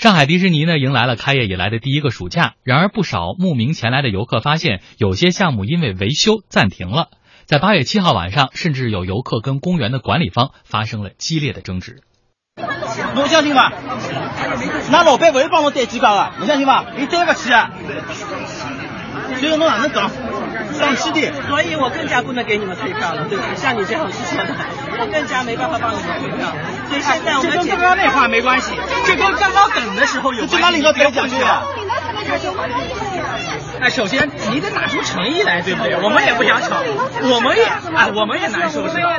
[0.00, 7.08] 上海迪士尼呢迎来了开业以来的第一个暑假，然而不少慕名前来的游客发现，有些项目因为维修暂停了。
[7.44, 12.00] 在八月七号晚上，甚至有游客跟公园的管理方发生了激烈的争执。
[13.14, 13.70] 侬相信吗？
[14.90, 16.86] 那老板不会帮侬带几家的，侬相信吗？
[16.98, 17.70] 你对不起啊！
[19.36, 20.10] 所以侬哪能讲？
[20.80, 23.56] 上气的，所以我更加不能给你们退票了，对不对？
[23.56, 24.54] 像你这样是说的，
[24.98, 26.52] 我更加没办法帮你们退票。
[26.88, 28.72] 所以现在我们这跟刚刚那话没关系，
[29.06, 30.56] 这跟刚刚等的时候有关系。
[30.56, 31.62] 这哪领导别讲去啊？
[33.80, 35.96] 哎，首先你得拿出诚意来，对不对？
[35.96, 36.76] 我们也不想吵，
[37.22, 37.64] 我们也
[37.96, 39.10] 哎，我们也难受，是吧？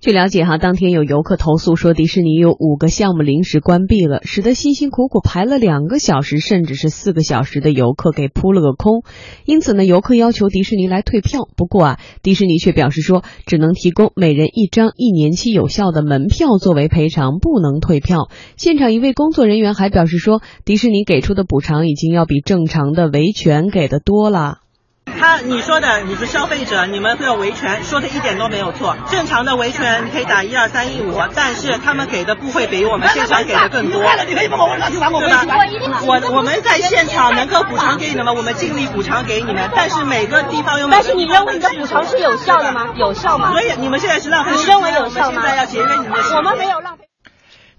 [0.00, 9.02] 据了解，哈，当天有游客投诉说，迪士尼有五个项目临时关闭了，使得辛辛苦苦排了两个小时，甚至是四个小时的游客给扑了个空。
[9.44, 11.40] 因此呢，游客要求迪士尼来退票。
[11.54, 18.30] 不过啊，迪士尼却表示说，只能提供每人一张一年期有效的门票作为赔偿，不能退票。
[18.56, 24.60] 现场一位工作人员还表示说，迪士尼给出的补偿已经要比正常的维权给的多了。
[25.20, 28.96] 他你说的你是消费者，你们会有维权，说的一点都没有错。
[29.10, 34.00] 正常的维权你可以打一二三一五，但是他们给的不会比我们现场给的更多。
[34.00, 35.46] 对吧？
[36.06, 39.70] 我我们在现场能够补偿给你们，我们尽力补偿给你们。
[39.76, 40.88] 但是每个地方有。
[40.88, 42.88] 但是你认为你的补偿是有效的吗？
[42.96, 43.50] 有效吗？
[43.52, 44.52] 所以你们现在是浪费。
[44.56, 45.42] 你认为有效吗？
[45.42, 46.36] 现在要节约你们的。
[46.36, 46.99] 我们没有浪费。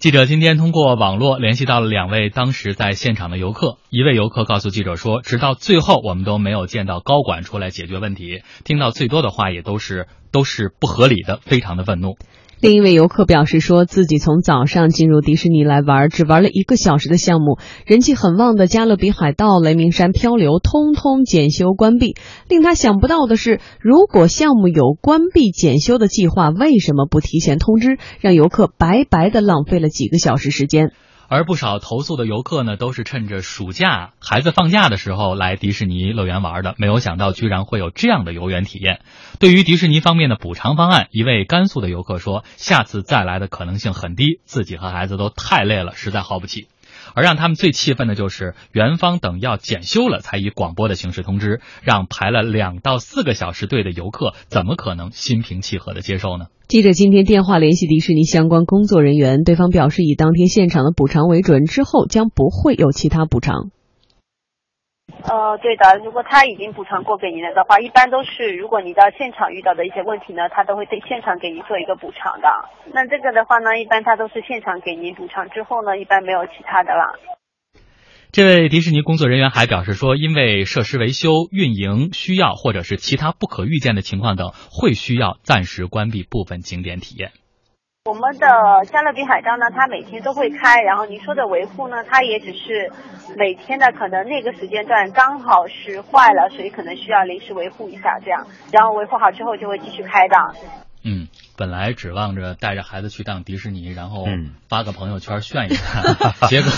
[0.01, 12.15] 记者今天通过网络联系到了两位当时在现场的游客，一位游客告诉记者说，直到最后我们都没有见到高管出来解决问题，听到最多的话也都是都是不合理的，非常的愤怒。
[12.61, 22.15] 另一位游客表示说，自己从早上进入迪士尼来玩，只玩了一个小时的项目，人气很旺的加勒比海盗、雷鸣山漂流，通通检修关闭。
[22.47, 30.91] 令他想不到的是，如果项目有关闭检修的计划，为什么不提前通知，让游客白白的浪费了几个小时时间？
[31.33, 38.99] 而不少投诉的游客呢，都是趁着暑假孩子放假的时候来迪士尼乐园玩的，没有想到居然会有这样的游园体验。
[39.39, 46.67] 对于迪士尼方面的补偿方案，一位甘肃的游客说，下次再来的可能性很低，自己和孩子都太累了，实在耗不起。
[47.13, 56.45] 而让他们最气愤的就是，园方等要检修了，才以广播的形式通知，让排了两到四个小时队的游客，怎么可能心平气和的接受呢？
[56.67, 63.71] 记者今天电话联系迪士尼相关工作人员，对方表示以当天现场的补偿为准，之后将不会有其他补偿。
[65.31, 72.49] 呃，对的，如果他已经补偿过给您了的话，一般都是如果你到现场遇到的一些问题呢，他都会对现场给您做一个补偿的。
[72.93, 77.15] 那这个的话呢，一般他都是现场给您补偿之后呢，一般没有其他的了。
[78.33, 87.31] 这位迪士尼工作人员还表示说，因为设施维修、运营需要，或者是其他不可预见的情况等，会需要暂时关闭部分景点体验。
[88.03, 88.47] 我们的
[88.85, 92.91] 加勒比海盗呢，它每天都会开，然后您说的维护呢，它也只是
[93.37, 100.35] 每天的可能那个时间段刚好是坏了，所以可能需要临时维护一下这样，然后维护好之后就会继续开的。
[101.51, 104.25] 嗯，本来指望着带着孩子去趟迪士尼，然后
[104.69, 106.01] 发个朋友圈炫一下，
[106.47, 106.71] 结果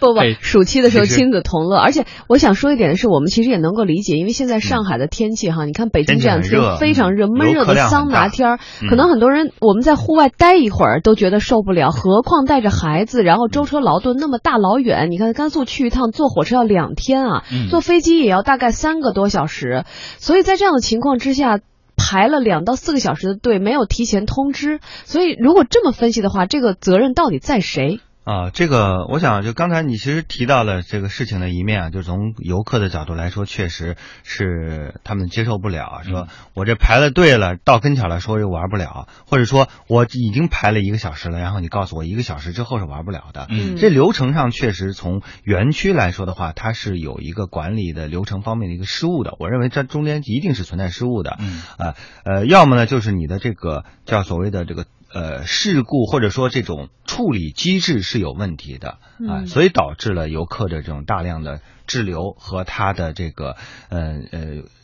[0.00, 1.76] 不不，暑期的时候亲子同乐。
[1.78, 19.84] 而且我想说一点的是，我们其实也能够理解，因为现在上海的天气哈，你看北京这两天非常热，闷热的桑拿天儿，可能很多人我们在户外待一会儿都觉得受不了，何况带着孩子，然后舟车劳顿那么大老远，你看甘肃去一趟坐火车要两天啊，坐飞机也要大概三个多小时，
[20.18, 21.60] 所以在这样的情况之下。
[22.08, 27.98] 排了两到四个小时的队，没有提前通知，所以如果这么分析的话，这个责任到底在谁？
[28.26, 43.46] 啊，这个我想就刚才你其实提到了这个事情的一面啊，就从游客的角度来说，确实是他们接受不了，说我这排了队了，到跟前了，说又玩不了，或者说我已经排了一个小时了，然后你告诉我一个小时之后是玩不了的。
[43.48, 49.36] 嗯，这流程上确实从园区来说的话，它是有一个管理的流程方面的一个失误的。
[49.38, 51.36] 我认为这中间一定是存在失误的。
[51.38, 51.94] 嗯啊
[52.24, 54.84] 呃，要么呢就是你的这个叫所谓的这个。
[55.16, 63.56] 呃，事故或者说这种处理机制是有问题的啊，所以导致了游客的这种大量的滞留和他的这个
[63.88, 63.98] 呃
[64.30, 64.40] 呃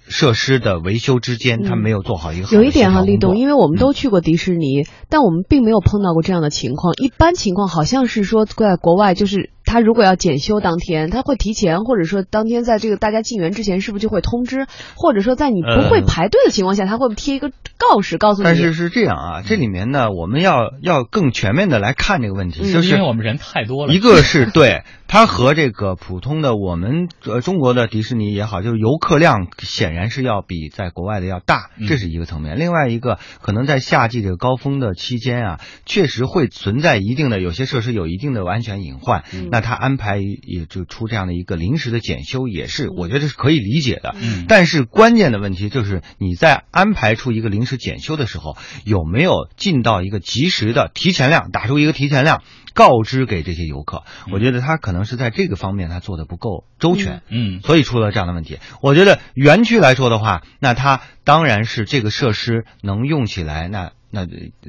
[0.08, 6.94] 设施的维修之间，他没有做好一个有一点哈，立冬，因为我们都去过迪士尼，但我们并没有碰到过这样的情况。
[6.94, 9.51] 一般情况好像是说在国外就是。
[9.72, 14.66] 他如果要检修当天，他会提前，或者说当天在这个大家进园之前，是不是就会通知？
[14.96, 18.44] 或者说在你不会排队的情况下，他会贴一个告示告诉你？
[18.44, 23.94] 但是是这样啊，这里面呢，我们要要更全面的来看这个问题，就是因为我们人太多了。
[23.94, 32.58] 一个是对它和这个普通的我们呃中国的迪士尼也好，就是游客量显然是要比在国外的要大，这是一个层面。
[32.58, 44.14] 另外一个可能在夏季这个高峰的期间啊，确实会存在一定的有些设施有一定的安全隐患，那他安排也就出这样的一个临时的检修，也是我觉得是可以理解的。
[44.20, 52.42] 嗯，但是关键的问题就是你在安排出一个临时检修的时候，有没有尽到一个及时的提前量，打出一个提前量，
[52.74, 54.02] 告知给这些游客？
[54.30, 58.58] 我觉得他可能是在这个方面他做的不够周全，嗯，所以出了这样的问题。
[58.82, 63.92] 我觉得园区来说的话，那它当然是这个设施能用起来，那。
[64.12, 64.26] 那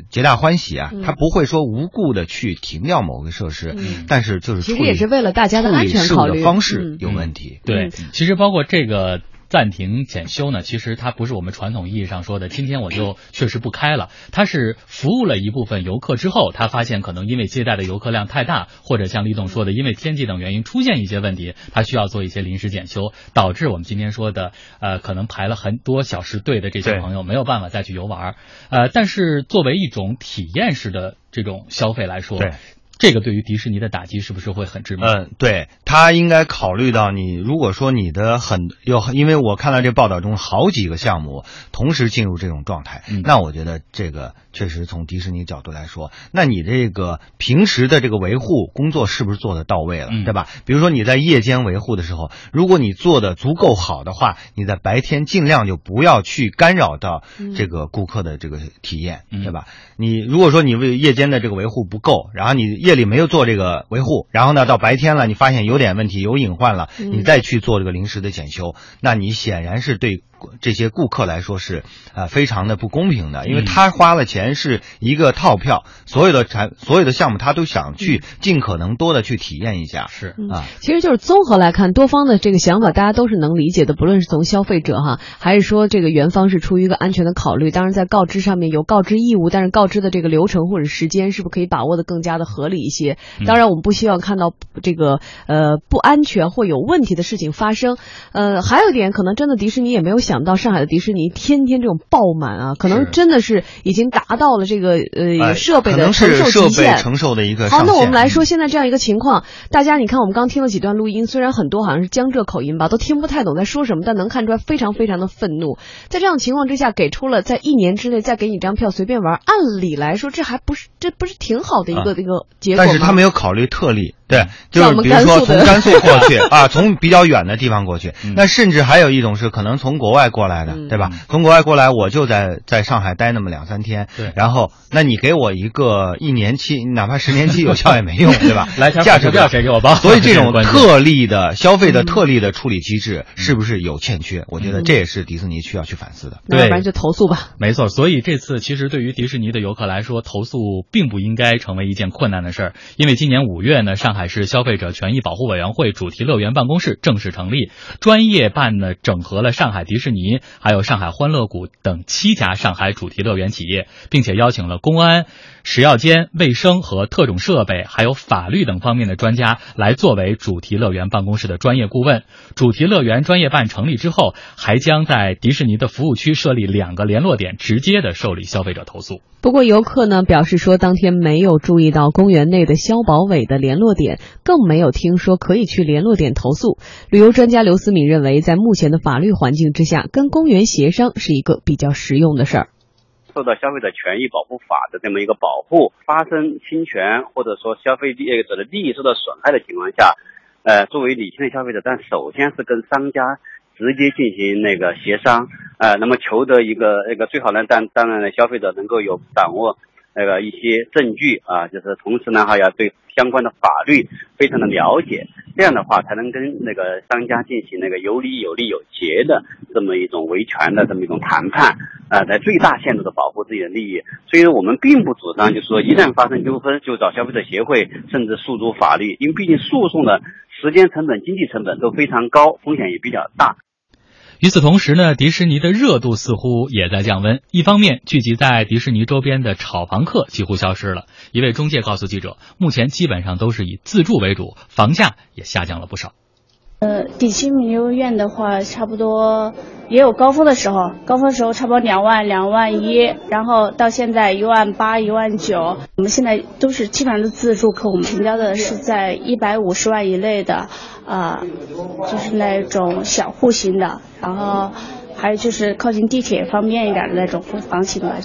[0.09, 3.75] 皆大欢喜啊，他不会说无故的去停掉某个设施，
[4.07, 7.59] 但是就是其实也是为了大家的安全考虑，方式有问题。
[7.65, 9.21] 对，其实包括这个。
[9.53, 14.09] 暂停检修呢，其实它不是我们传统意义上说的，今天我就确实不开了。
[14.31, 28.33] 它是服务了一部分游客之后，他发现可能因为接待的游客量太大，或者像李总说的，因为天气等原因出现一些问题，他需要做一些临时检修，导致我们今天说的呃，可能排了很多小时队的这些朋友没有办法再去游玩。
[28.71, 32.53] 呃，但是作为一种体验式的这种消费来说，对。
[32.97, 35.05] 这个对于迪士尼的打击是不是会很致命？
[35.05, 50.47] 嗯，对他应该考虑到你，如果说你的很有，因为我看到这报道中好几个项目同时进入这种状态，那我觉得这个确实从迪士尼角度来说，那你这个平时的这个维护工作是不是做的到位了，对吧？
[50.65, 57.23] 比如说你在夜间维护的时候，如果你做的足够好的话，你在白天尽量就不要去干扰到
[57.55, 59.65] 这个顾客的这个体验，对吧？
[59.97, 70.21] 你如果说你为夜间的这个维护不够，然后你夜夜里没有做这个维护，然后呢，到白天了，你发现有点问题，有隐患了，你再去做这个临时的检修，那你显然是对。
[70.61, 80.35] 这些顾客来说是啊非常的不公平的，因为他花了钱是一个套票，所有的产所有的项目他都想去尽可能多的去体验一下，是。
[80.49, 93.17] 啊，其实就是综合来看，多方的这个想法大家都是能理解的，不论是从消费者哈，还是说这个园方是出于一个安全的考虑，当然在告知上面有告知义务，但是告知的这个流程或者时间是不是可以把握的更加的合理一些？
[93.45, 97.97] 当然我们不希望看到这个呃不安全或有问题的事情发生，
[98.31, 106.97] 呃，还有一点可能真的迪士尼也没有想到上海的迪士尼天天这种爆满啊，可能真的是已经达到了这个呃设备的承受极限。
[106.97, 115.77] 承受的一个好，那我们来说现在这样一个情况，大家你看我们刚听了几段录音，虽然很多好像是江浙口音吧，都听不太懂在说什么，但能看出来非常非常的愤怒。
[116.07, 122.87] 在这样情况之下，给出了在一年之内再给你张票随便玩，按理来说这还不是这不是挺好的一个一个结果吗？
[122.87, 124.15] 但是他没有考虑特例。
[124.25, 131.09] 对，就是比如说从甘肃过去 啊，从比较远的地方过去，那甚至还有一种是可能从国外过来的，对吧？
[131.27, 138.67] 从国外过来，我就在在上海待那么两三天，对，然后那你给我一个一年期，哪怕十年期有效也没用， 对吧？
[138.77, 139.93] 来，价值票谁给我报？
[139.95, 144.43] 所以这种特例的 消费的特例的处理机制是不是有欠缺？
[144.47, 146.39] 我觉得这也是迪士尼需要去反思的。
[146.49, 147.51] 要不然就投诉吧。
[147.59, 150.57] 没错，所以这次其实对于迪士尼的游客来说，投诉
[150.91, 157.69] 并不应该成为一件困难的事儿，因为今年五月呢，上海市消费者权权益保护委员会主题乐园办公室正式成立，
[157.99, 165.25] 专业办呢整合了上海迪士尼、尼还有上海欢乐谷等七家上海主题乐园企业，并且邀请了公安。
[165.65, 172.23] 食药监、卫生和特种设备，还有法律等方面的专家来作为主题乐园办公室的专业顾问。
[172.53, 179.21] 主题乐园专业办成立之后，还将在迪士尼的服务区设立两个联络点，直接的受理消费者投诉。
[179.39, 186.77] 不过，游客呢表示说，当天没有注意到公园内的消保委的联络点，更没有听说可以去联络点投诉。
[187.09, 192.67] 旅游专家刘思敏认为，在目前的法律环境之下，跟公园协商是一个比较实用的事儿。
[193.35, 200.13] 受到消费者权益保护法的这么一个保护，发生侵权或者说消费者的利益受到损害的情况下，
[200.63, 203.39] 呃，作为理性的消费者，但首先是跟商家
[203.75, 205.47] 直接进行那个协商，
[205.79, 209.77] 呃，那么求得一个那个最好呢，当当然呢，消费者能够有掌握。
[210.15, 219.43] 那个一些证据啊，就是同时呢，还要对相关的法律非常的了解，这样的话才能跟那个商家进行那个有理有利有节的
[219.73, 221.77] 这么一种维权的这么一种谈判
[222.09, 224.01] 啊，在最大限度的保护自己的利益。
[224.27, 230.21] 所以，我们并不主张就是说一旦发生纠纷就找消费者协会，甚至诉诸法律，因为毕竟诉讼的
[230.61, 233.57] 时间成本、经济成本都非常高，风险也比较大。
[234.43, 237.41] 与此同时呢，迪士尼的热度似乎也在降温。
[237.49, 241.05] 一方面，聚集在迪士尼周边的炒房客几乎消失了。
[241.31, 246.11] 一位中介告诉记者，目前基本上都是以自住为主，房价也下降了不少。
[246.83, 249.53] 呃，迪士尼游乐园的话，差不多
[249.87, 252.97] 也有高峰的时候，高峰的时候差不多两万、两万一，
[253.29, 255.77] 然后到现在一万八、一万九。
[255.95, 260.67] 我们现在都是基本上的自助客，我们成交的是在一百五十万以内的，
[261.05, 261.41] 啊，
[262.11, 264.71] 就是那种小户型的，然后
[265.15, 268.17] 还有就是靠近地铁方便一点的那种房型的。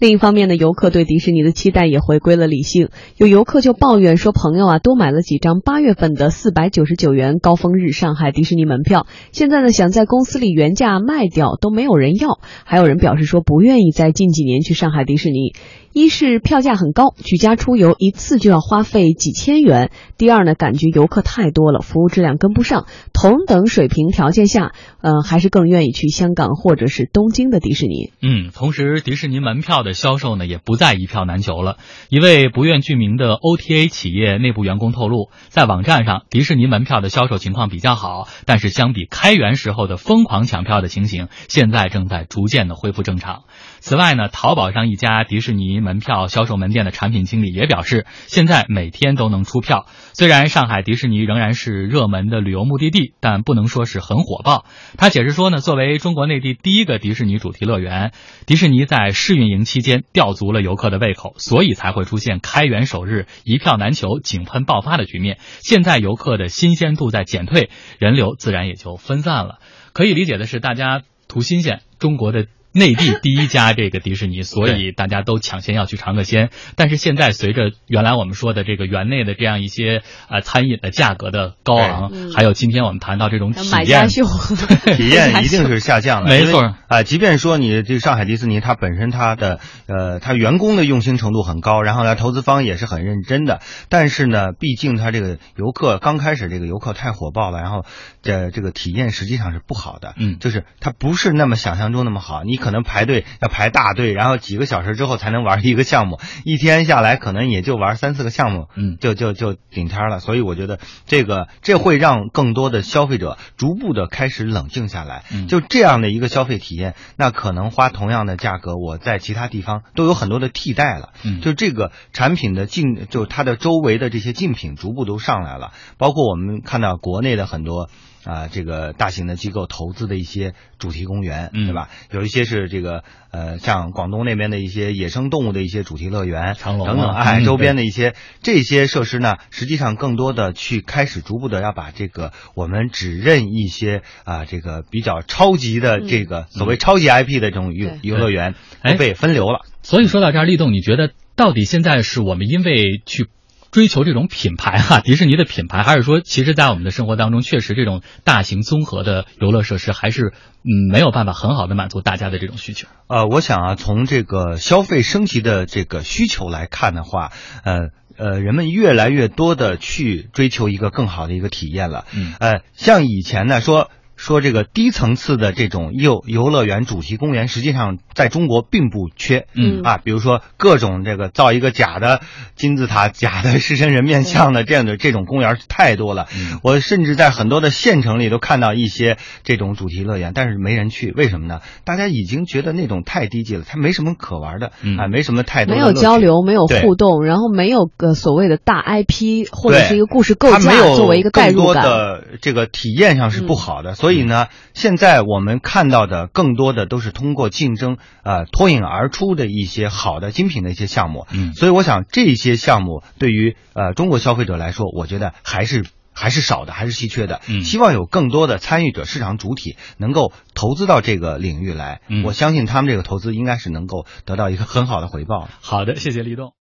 [0.00, 2.88] 另一方面呢，游客对迪士尼的期待也回归了理性。
[3.18, 12.40] 有游客就抱怨说，朋友啊多买了几张八月份的四百九十九元高峰日上海迪士尼门票，现在呢想在公司里原价卖掉都没有人要。
[12.64, 15.52] 还有人表示说不愿意在近几年去上海迪士尼。
[15.92, 22.86] 一是票价很高，举家出游一次就要花费几千元；第二呢，感觉游客太多了，服务质量跟不上。
[23.12, 24.70] 同等水平条件下，
[25.02, 28.12] 呃，还是更愿意去香港或者是东京的迪士尼。
[28.22, 31.78] 嗯，同时迪士尼门票的销售呢，也不再一票难求了。
[32.08, 43.44] 一位不愿具名的 OTA 企业内部员工透露，在网站上，迪士尼门票的销售情况比较好，但是相比开园时候的疯狂抢票的情形，现在正在逐渐的恢复正常。
[43.80, 49.86] 此外呢，淘宝上一家迪士尼门票销售门店的产品经理也表示，现在每天都能出票。
[50.12, 54.64] 虽然上海迪士尼仍然是热门的旅游目的地，但不能说是很火爆。
[54.96, 58.12] 他解释说呢，作为中国内地第一个迪士尼主题乐园，
[58.46, 65.38] 迪士尼在试运营期间吊足了游客的胃口，所以才会出现开园首日一票难求、井喷爆发的局面。
[65.60, 69.58] 现在游客的新鲜度在减退，人流自然也就分散了。
[69.92, 72.46] 可以理解的是，大家图新鲜，中国的。
[72.72, 76.50] 内地第一家这个迪士尼，所以大家都抢先要去尝个鲜。
[76.76, 84.08] 但是现在随着原来我们说的这个园内的这样一些呃餐饮的价格的高昂，还有今天我们谈到这种体验，
[84.96, 86.28] 体验一定是下降了。
[86.28, 97.84] 没错啊，即便说你这上海迪士尼它本身它的呃它员工的用心程度很高，然后呢投资方也是很认真的，但是呢，毕竟它这个游客刚开始这个游客太火爆了，然后
[98.22, 100.14] 这这个体验实际上是不好的。
[100.16, 102.42] 嗯，就是它不是那么想象中那么好。
[102.44, 110.20] 你可能排队要排大队，然后几个小时之后才能玩一个项目，一天下来可能也就玩三四个项目，嗯，就就就顶天了。
[110.20, 115.24] 所以我觉得这个这会让更多的消费者逐步的开始冷静下来。
[115.32, 121.10] 嗯，就这样的一个消费体验，那可能花同样的价格，我在其他地方都有很多的替代了。
[121.24, 127.88] 嗯，就这个产品的竞，就它的周围的这些竞品逐步都上来了，包括我们看到国内的很多。
[128.24, 131.88] 啊，这个大型的机构投资的一些主题公园，嗯对吧？
[132.10, 149.60] 有一些是这个呃，像广东那边的一些野生动物的一些主题乐园，长隆等等， 哎，周边的一些这些设施呢，实际上更多的去开始逐步的要把这个我们只认一些啊，这个比较超级的这个所谓超级 IP 的这种游游乐园都被分流了。
[149.82, 153.28] 所以说到这儿，立栋，你觉得到底现在是我们因为去？
[153.70, 162.88] 追求这种品牌哈， 迪士尼的品牌，还是说，其实，在我们的生活当中，确实这种大型综合的游乐设施，还是嗯没有办法很好的满足大家的这种需求。
[163.06, 167.32] 呃，我想啊，从这个消费升级的这个需求来看的话，
[167.64, 172.04] 呃呃，人们越来越多的去追求一个更好的一个体验了。
[172.12, 173.90] 嗯，呃，像以前呢说。
[174.20, 179.46] 说这个低层次的这种游游乐园、主题公园，实际上在中国并不缺。
[179.54, 182.20] 嗯啊，比如说各种这个造一个假的
[182.54, 186.26] 金字塔、假的狮身人面像的这样的这种公园太多了。
[186.62, 191.60] 我甚至在很多的县城里都看到一些这种主题乐园，但是没人去，为什么呢？
[191.84, 194.66] 大家已经觉得那种太低级了，它没什么可玩的，
[194.98, 201.82] 啊，没什么太多没有交流，没有互动，然后没有个所谓的大 IP 或者是一个故事构架作为一个代入感。
[201.82, 204.09] 的这个体验上是不好的，所以。
[204.10, 211.28] 所以呢，现在我们看到的更多的都是通过竞争，呃，脱颖而出的一些好的精品的一些项目。
[211.32, 217.40] 嗯，所以我想这些项目对于呃中国消费者来说，我觉得还是还是少的，还是稀缺的。
[217.48, 222.00] 嗯，希望有更多的参与者、市场主体能够投资到这个领域来。
[222.08, 225.48] 嗯，我相信他们这个投资应该是能够得到一个很好的回报。
[225.60, 226.54] 好的，谢谢立栋。